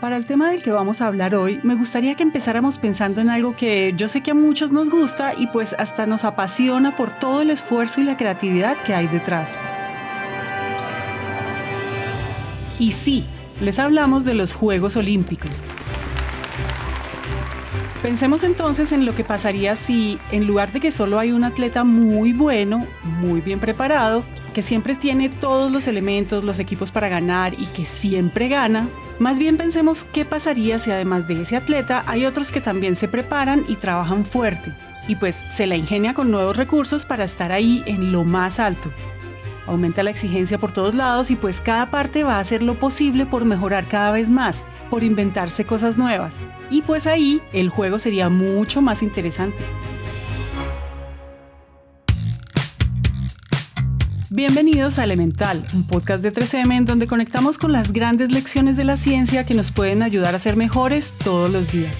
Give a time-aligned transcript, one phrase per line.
[0.00, 3.28] Para el tema del que vamos a hablar hoy, me gustaría que empezáramos pensando en
[3.28, 7.18] algo que yo sé que a muchos nos gusta y pues hasta nos apasiona por
[7.18, 9.56] todo el esfuerzo y la creatividad que hay detrás.
[12.78, 13.26] Y sí,
[13.60, 15.64] les hablamos de los Juegos Olímpicos.
[18.00, 21.82] Pensemos entonces en lo que pasaría si, en lugar de que solo hay un atleta
[21.82, 24.22] muy bueno, muy bien preparado,
[24.54, 28.88] que siempre tiene todos los elementos, los equipos para ganar y que siempre gana,
[29.18, 33.08] más bien pensemos qué pasaría si además de ese atleta hay otros que también se
[33.08, 34.72] preparan y trabajan fuerte,
[35.08, 38.92] y pues se la ingenia con nuevos recursos para estar ahí en lo más alto.
[39.66, 43.26] Aumenta la exigencia por todos lados y pues cada parte va a hacer lo posible
[43.26, 46.36] por mejorar cada vez más, por inventarse cosas nuevas.
[46.70, 49.58] Y pues ahí el juego sería mucho más interesante.
[54.38, 58.84] Bienvenidos a Elemental, un podcast de 3M en donde conectamos con las grandes lecciones de
[58.84, 61.92] la ciencia que nos pueden ayudar a ser mejores todos los días.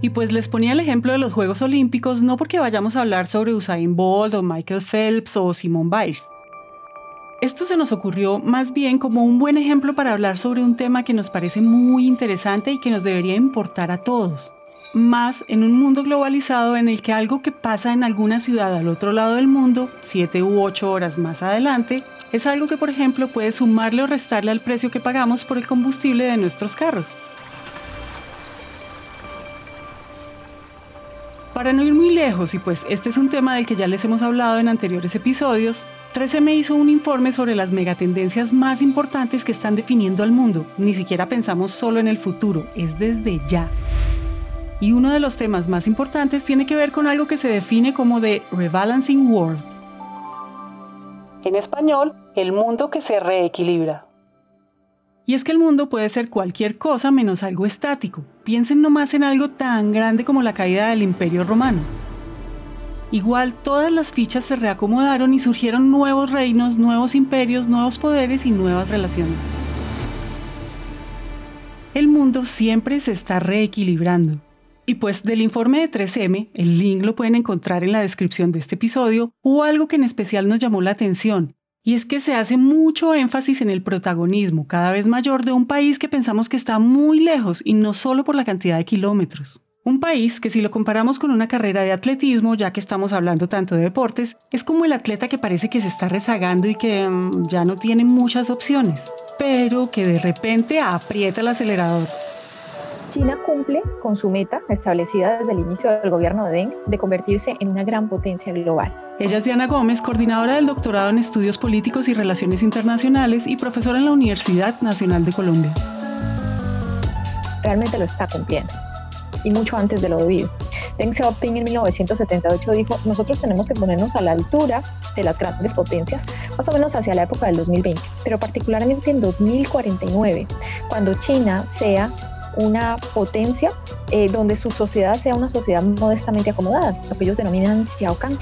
[0.00, 3.28] Y pues les ponía el ejemplo de los Juegos Olímpicos no porque vayamos a hablar
[3.28, 6.28] sobre Usain Bolt o Michael Phelps o Simone Biles.
[7.40, 11.04] Esto se nos ocurrió más bien como un buen ejemplo para hablar sobre un tema
[11.04, 14.53] que nos parece muy interesante y que nos debería importar a todos
[14.94, 18.88] más en un mundo globalizado en el que algo que pasa en alguna ciudad al
[18.88, 23.28] otro lado del mundo, siete u ocho horas más adelante, es algo que por ejemplo
[23.28, 27.06] puede sumarle o restarle al precio que pagamos por el combustible de nuestros carros.
[31.52, 34.04] Para no ir muy lejos, y pues este es un tema del que ya les
[34.04, 39.52] hemos hablado en anteriores episodios, 13M hizo un informe sobre las megatendencias más importantes que
[39.52, 40.66] están definiendo al mundo.
[40.78, 43.68] Ni siquiera pensamos solo en el futuro, es desde ya.
[44.84, 47.94] Y uno de los temas más importantes tiene que ver con algo que se define
[47.94, 49.64] como de Rebalancing World.
[51.42, 54.04] En español, el mundo que se reequilibra.
[55.24, 58.26] Y es que el mundo puede ser cualquier cosa menos algo estático.
[58.44, 61.80] Piensen nomás en algo tan grande como la caída del Imperio Romano.
[63.10, 68.50] Igual todas las fichas se reacomodaron y surgieron nuevos reinos, nuevos imperios, nuevos poderes y
[68.50, 69.38] nuevas relaciones.
[71.94, 74.40] El mundo siempre se está reequilibrando.
[74.86, 78.58] Y pues del informe de 3M, el link lo pueden encontrar en la descripción de
[78.58, 82.34] este episodio, hubo algo que en especial nos llamó la atención, y es que se
[82.34, 86.56] hace mucho énfasis en el protagonismo cada vez mayor de un país que pensamos que
[86.56, 89.60] está muy lejos y no solo por la cantidad de kilómetros.
[89.84, 93.50] Un país que si lo comparamos con una carrera de atletismo, ya que estamos hablando
[93.50, 97.06] tanto de deportes, es como el atleta que parece que se está rezagando y que
[97.06, 99.02] mm, ya no tiene muchas opciones,
[99.38, 102.08] pero que de repente aprieta el acelerador
[103.14, 107.54] China cumple con su meta establecida desde el inicio del gobierno de Deng de convertirse
[107.60, 108.92] en una gran potencia global.
[109.20, 114.00] Ella es Diana Gómez, coordinadora del doctorado en estudios políticos y relaciones internacionales y profesora
[114.00, 115.72] en la Universidad Nacional de Colombia.
[117.62, 118.74] Realmente lo está cumpliendo
[119.44, 120.50] y mucho antes de lo debido.
[120.98, 124.82] Deng Xiaoping en 1978 dijo, nosotros tenemos que ponernos a la altura
[125.14, 126.24] de las grandes potencias,
[126.56, 130.48] más o menos hacia la época del 2020, pero particularmente en 2049,
[130.88, 132.10] cuando China sea
[132.56, 133.72] una potencia
[134.10, 138.38] eh, donde su sociedad sea una sociedad modestamente acomodada, lo que ellos denominan Xiaocan.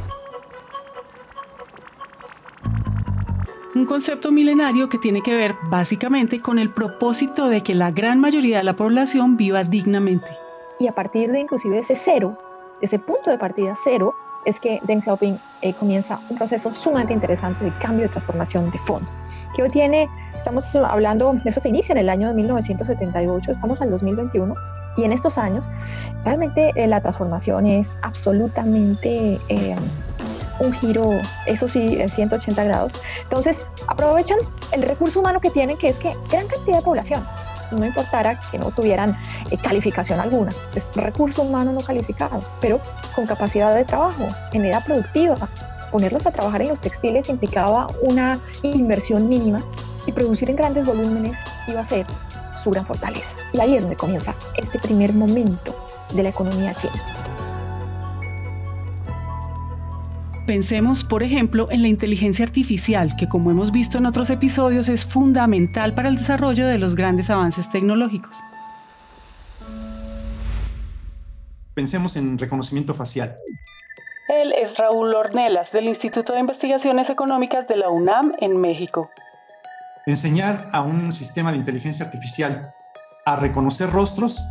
[3.75, 8.21] Un concepto milenario que tiene que ver básicamente con el propósito de que la gran
[8.21, 10.29] mayoría de la población viva dignamente.
[10.79, 12.37] Y a partir de inclusive ese cero,
[12.83, 17.64] ese punto de partida cero, es que Deng Xiaoping eh, comienza un proceso sumamente interesante
[17.64, 19.08] de cambio de transformación de fondo,
[19.54, 23.91] que hoy tiene, estamos hablando, eso se inicia en el año de 1978, estamos al
[23.91, 24.54] 2021,
[24.97, 25.66] y en estos años
[26.25, 29.76] realmente eh, la transformación es absolutamente eh,
[30.60, 31.10] un giro,
[31.47, 32.92] eso sí, 180 grados.
[33.22, 34.38] Entonces, aprovechan
[34.72, 37.25] el recurso humano que tienen, que es que gran cantidad de población,
[37.77, 39.16] no importara que no tuvieran
[39.50, 42.81] eh, calificación alguna, es recurso humano no calificado, pero
[43.15, 45.49] con capacidad de trabajo, en edad productiva.
[45.91, 49.62] Ponerlos a trabajar en los textiles implicaba una inversión mínima
[50.06, 51.37] y producir en grandes volúmenes
[51.69, 52.06] iba a ser
[52.62, 53.37] su gran fortaleza.
[53.52, 55.75] Y ahí es donde comienza este primer momento
[56.14, 57.21] de la economía china.
[60.47, 65.06] Pensemos, por ejemplo, en la inteligencia artificial, que como hemos visto en otros episodios es
[65.06, 68.37] fundamental para el desarrollo de los grandes avances tecnológicos.
[71.75, 73.37] Pensemos en reconocimiento facial.
[74.29, 79.11] Él es Raúl Ornelas, del Instituto de Investigaciones Económicas de la UNAM en México.
[80.06, 82.75] Enseñar a un sistema de inteligencia artificial
[83.25, 84.43] a reconocer rostros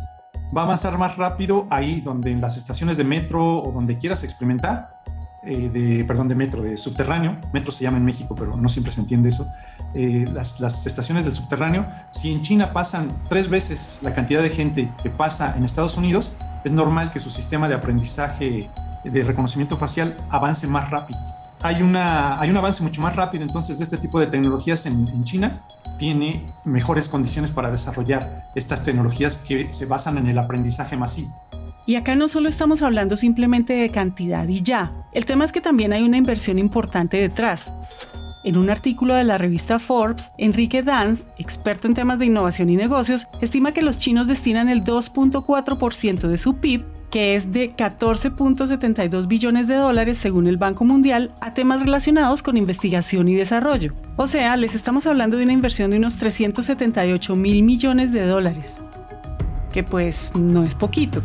[0.56, 4.24] va a avanzar más rápido ahí donde en las estaciones de metro o donde quieras
[4.24, 5.01] experimentar
[5.44, 8.92] eh, de, perdón, de metro, de subterráneo, metro se llama en México, pero no siempre
[8.92, 9.46] se entiende eso,
[9.92, 14.50] eh, las, las, estaciones del subterráneo, si en China pasan tres veces la cantidad de
[14.50, 16.32] gente que pasa en Estados Unidos,
[16.64, 18.70] es normal que su sistema de aprendizaje
[19.04, 21.18] de reconocimiento facial avance más rápido.
[21.60, 25.08] Hay, una, hay un avance mucho más rápido entonces de este tipo de tecnologías en,
[25.08, 25.60] en China,
[25.98, 31.32] tiene mejores condiciones para desarrollar estas tecnologías que se basan en el aprendizaje masivo.
[31.84, 35.60] Y acá no solo estamos hablando simplemente de cantidad y ya, el tema es que
[35.60, 37.72] también hay una inversión importante detrás.
[38.44, 42.76] En un artículo de la revista Forbes, Enrique Danz, experto en temas de innovación y
[42.76, 49.28] negocios, estima que los chinos destinan el 2.4% de su PIB, que es de 14.72
[49.28, 53.92] billones de dólares según el Banco Mundial, a temas relacionados con investigación y desarrollo.
[54.16, 58.74] O sea, les estamos hablando de una inversión de unos 378 mil millones de dólares,
[59.72, 61.22] que pues no es poquito.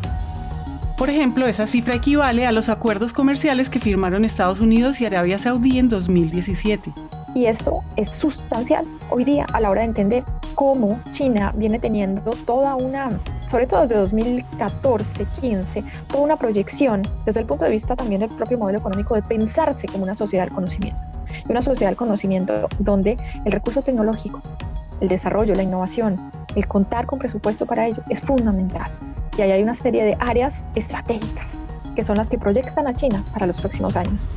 [0.97, 5.37] Por ejemplo, esa cifra equivale a los acuerdos comerciales que firmaron Estados Unidos y Arabia
[5.37, 6.91] Saudí en 2017.
[7.35, 10.23] Y esto es sustancial hoy día a la hora de entender
[10.55, 13.09] cómo China viene teniendo toda una,
[13.45, 18.57] sobre todo desde 2014-15, toda una proyección desde el punto de vista también del propio
[18.57, 20.99] modelo económico de pensarse como una sociedad del conocimiento.
[21.47, 24.41] Y una sociedad del conocimiento donde el recurso tecnológico,
[24.99, 28.89] el desarrollo, la innovación, el contar con presupuesto para ello es fundamental
[29.37, 31.59] y ahí hay una serie de áreas estratégicas
[31.95, 34.27] que son las que proyectan a China para los próximos años,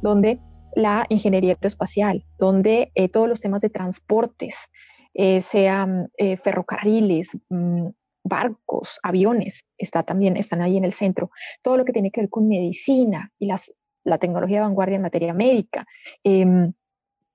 [0.00, 0.38] donde
[0.74, 4.70] la ingeniería aeroespacial, donde eh, todos los temas de transportes,
[5.14, 7.88] eh, sean eh, ferrocarriles, mm,
[8.24, 11.30] barcos, aviones, está también, están ahí en el centro.
[11.62, 13.72] Todo lo que tiene que ver con medicina y las,
[14.04, 15.86] la tecnología de vanguardia en materia médica,
[16.24, 16.72] em,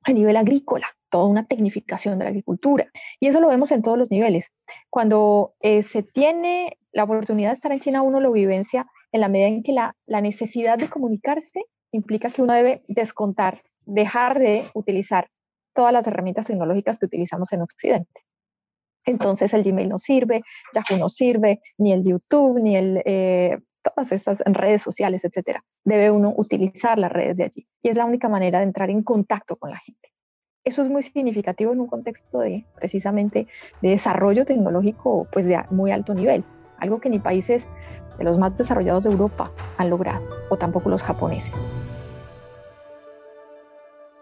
[0.03, 2.87] a nivel agrícola, toda una tecnificación de la agricultura.
[3.19, 4.51] Y eso lo vemos en todos los niveles.
[4.89, 9.29] Cuando eh, se tiene la oportunidad de estar en China, uno lo vivencia en la
[9.29, 14.65] medida en que la, la necesidad de comunicarse implica que uno debe descontar, dejar de
[14.73, 15.29] utilizar
[15.73, 18.21] todas las herramientas tecnológicas que utilizamos en Occidente.
[19.05, 24.11] Entonces el Gmail no sirve, Yahoo no sirve, ni el YouTube, ni el, eh, todas
[24.11, 25.63] estas redes sociales, etcétera.
[25.83, 27.67] Debe uno utilizar las redes de allí.
[27.81, 30.13] Y es la única manera de entrar en contacto con la gente.
[30.63, 33.47] Eso es muy significativo en un contexto de precisamente
[33.81, 36.45] de desarrollo tecnológico pues de muy alto nivel,
[36.79, 37.67] algo que ni países
[38.17, 41.53] de los más desarrollados de Europa han logrado, o tampoco los japoneses.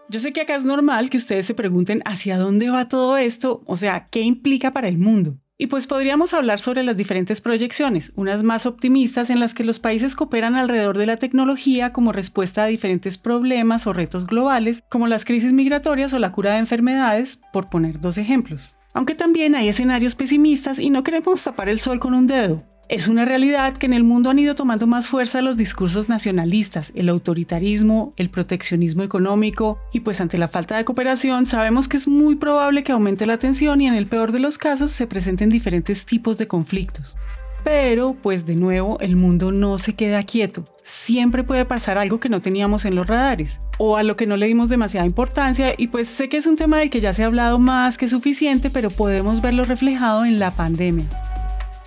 [0.08, 3.62] Yo sé que acá es normal que ustedes se pregunten hacia dónde va todo esto,
[3.64, 5.38] o sea, qué implica para el mundo.
[5.62, 9.78] Y pues podríamos hablar sobre las diferentes proyecciones, unas más optimistas en las que los
[9.78, 15.06] países cooperan alrededor de la tecnología como respuesta a diferentes problemas o retos globales, como
[15.06, 18.74] las crisis migratorias o la cura de enfermedades, por poner dos ejemplos.
[18.92, 22.64] Aunque también hay escenarios pesimistas y no queremos tapar el sol con un dedo.
[22.88, 26.92] Es una realidad que en el mundo han ido tomando más fuerza los discursos nacionalistas,
[26.94, 32.06] el autoritarismo, el proteccionismo económico y pues ante la falta de cooperación sabemos que es
[32.06, 35.48] muy probable que aumente la tensión y en el peor de los casos se presenten
[35.48, 37.16] diferentes tipos de conflictos.
[37.64, 40.64] Pero, pues de nuevo, el mundo no se queda quieto.
[40.82, 44.36] Siempre puede pasar algo que no teníamos en los radares o a lo que no
[44.36, 47.22] le dimos demasiada importancia y pues sé que es un tema del que ya se
[47.22, 51.08] ha hablado más que suficiente, pero podemos verlo reflejado en la pandemia.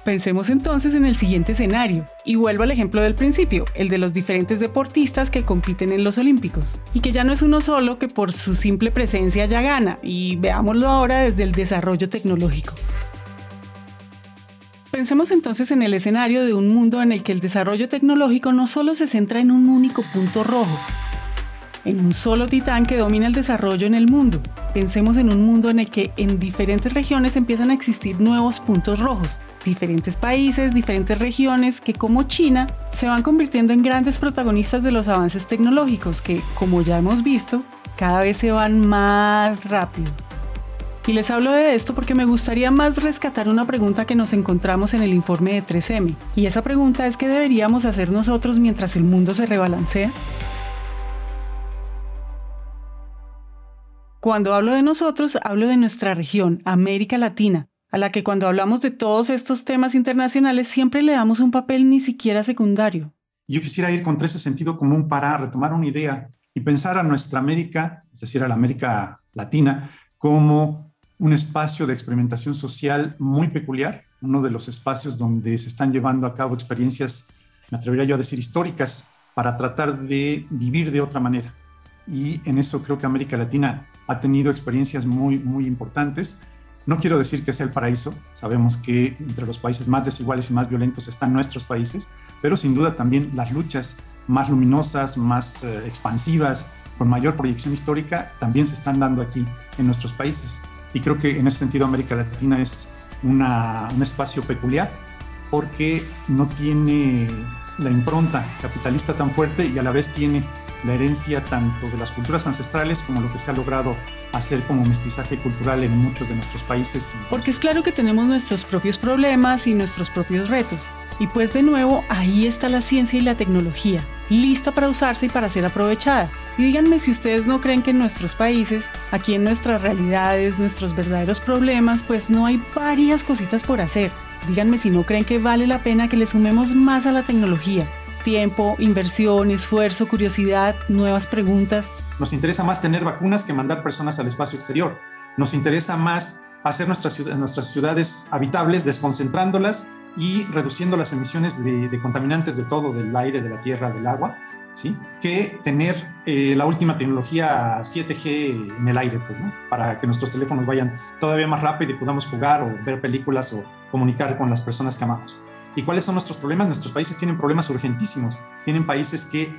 [0.05, 4.13] Pensemos entonces en el siguiente escenario, y vuelvo al ejemplo del principio, el de los
[4.13, 8.07] diferentes deportistas que compiten en los Olímpicos, y que ya no es uno solo que
[8.07, 12.75] por su simple presencia ya gana, y veámoslo ahora desde el desarrollo tecnológico.
[14.91, 18.67] Pensemos entonces en el escenario de un mundo en el que el desarrollo tecnológico no
[18.67, 20.79] solo se centra en un único punto rojo,
[21.83, 24.39] en un solo titán que domina el desarrollo en el mundo.
[24.71, 28.99] Pensemos en un mundo en el que en diferentes regiones empiezan a existir nuevos puntos
[28.99, 34.91] rojos, diferentes países, diferentes regiones que como China se van convirtiendo en grandes protagonistas de
[34.91, 37.61] los avances tecnológicos que, como ya hemos visto,
[37.97, 40.11] cada vez se van más rápido.
[41.07, 44.93] Y les hablo de esto porque me gustaría más rescatar una pregunta que nos encontramos
[44.95, 46.15] en el informe de 3M.
[46.35, 50.11] Y esa pregunta es qué deberíamos hacer nosotros mientras el mundo se rebalancea.
[54.19, 58.81] Cuando hablo de nosotros, hablo de nuestra región, América Latina, a la que cuando hablamos
[58.81, 63.13] de todos estos temas internacionales siempre le damos un papel ni siquiera secundario.
[63.47, 67.39] Yo quisiera ir contra ese sentido común para retomar una idea y pensar a nuestra
[67.39, 74.03] América, es decir, a la América Latina, como un espacio de experimentación social muy peculiar,
[74.19, 77.29] uno de los espacios donde se están llevando a cabo experiencias,
[77.71, 81.53] me atrevería yo a decir, históricas, para tratar de vivir de otra manera.
[82.11, 86.37] Y en eso creo que América Latina ha tenido experiencias muy, muy importantes
[86.85, 90.53] no quiero decir que sea el paraíso, sabemos que entre los países más desiguales y
[90.53, 92.07] más violentos están nuestros países,
[92.41, 93.95] pero sin duda también las luchas
[94.27, 96.65] más luminosas, más eh, expansivas,
[96.97, 99.45] con mayor proyección histórica, también se están dando aquí
[99.77, 100.59] en nuestros países.
[100.93, 102.87] Y creo que en ese sentido América Latina es
[103.23, 103.41] un
[104.01, 104.91] espacio peculiar
[105.49, 107.27] porque no tiene
[107.79, 110.43] la impronta capitalista tan fuerte y a la vez tiene
[110.85, 113.95] la herencia tanto de las culturas ancestrales como lo que se ha logrado
[114.33, 117.13] hacer como mestizaje cultural en muchos de nuestros países.
[117.29, 120.79] Porque es claro que tenemos nuestros propios problemas y nuestros propios retos.
[121.17, 125.29] Y pues de nuevo, ahí está la ciencia y la tecnología, lista para usarse y
[125.29, 126.29] para ser aprovechada.
[126.57, 130.95] Y díganme si ustedes no creen que en nuestros países, aquí en nuestras realidades, nuestros
[130.95, 134.11] verdaderos problemas, pues no hay varias cositas por hacer.
[134.47, 137.87] Díganme si no creen que vale la pena que le sumemos más a la tecnología.
[138.25, 141.87] Tiempo, inversión, esfuerzo, curiosidad, nuevas preguntas.
[142.19, 144.97] Nos interesa más tener vacunas que mandar personas al espacio exterior.
[145.37, 152.57] Nos interesa más hacer nuestras, nuestras ciudades habitables, desconcentrándolas y reduciendo las emisiones de, contaminantes
[152.57, 154.35] de todo, del aire, de la tierra, del agua,
[154.73, 154.97] ¿sí?
[155.21, 159.53] que tener eh, la última tecnología 7G en el aire, pues, ¿no?
[159.69, 163.63] para que nuestros teléfonos vayan todavía más rápido y podamos jugar o ver películas o
[163.91, 165.37] comunicar con las personas que amamos.
[165.75, 166.67] ¿Y cuáles son nuestros problemas?
[166.67, 168.37] Nuestros países tienen problemas urgentísimos.
[168.63, 169.53] Tienen países que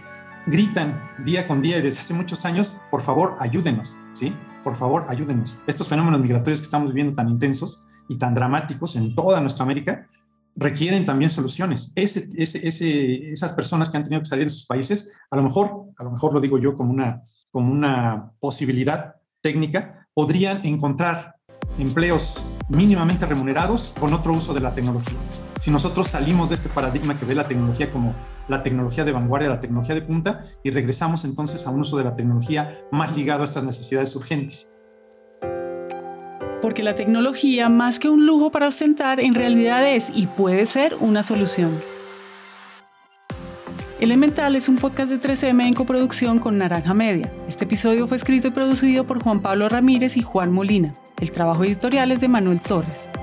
[0.47, 4.35] gritan día con día y desde hace muchos años, por favor, ayúdenos, ¿sí?
[4.65, 5.59] Por favor, ayúdenos.
[5.67, 10.09] Estos fenómenos migratorios que estamos viviendo tan intensos y tan dramáticos en toda nuestra América
[10.55, 11.93] requieren también soluciones.
[11.95, 15.85] Ese, ese, esas personas que han tenido que salir de sus países, a lo mejor,
[15.99, 21.35] a lo mejor lo digo yo como una, como una posibilidad técnica, podrían encontrar
[21.79, 25.19] empleos mínimamente remunerados con otro uso de la tecnología.
[25.67, 28.15] Si nosotros salimos de este paradigma que ve la tecnología como
[28.47, 32.05] la tecnología de vanguardia, la tecnología de punta, y regresamos entonces a un uso de
[32.05, 34.73] la tecnología más ligado a estas necesidades urgentes
[36.63, 40.97] porque la tecnología, más que un lujo para ostentar, en realidad es y puede ser
[41.01, 41.71] una solución.
[44.01, 47.33] Elemental es un podcast de 3M en coproducción con Naranja Media.
[47.49, 50.93] Este episodio fue escrito y producido por Juan Pablo Ramírez y Juan Molina.
[51.21, 53.16] El trabajo editorial es de Manuel Torres.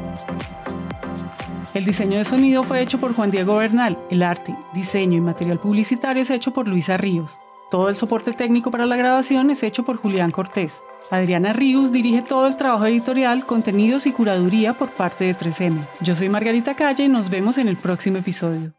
[1.74, 3.98] El diseño de sonido fue hecho por Juan Diego Bernal.
[4.12, 7.40] El arte, diseño y material publicitario es hecho por Luisa Ríos.
[7.72, 10.84] Todo el soporte técnico para la grabación es hecho por Julián Cortés.
[11.10, 15.80] Adriana Ríos dirige todo el trabajo editorial, contenidos y curaduría por parte de 3M.
[16.02, 18.74] Yo soy Margarita Calle y nos vemos en el próximo episodio.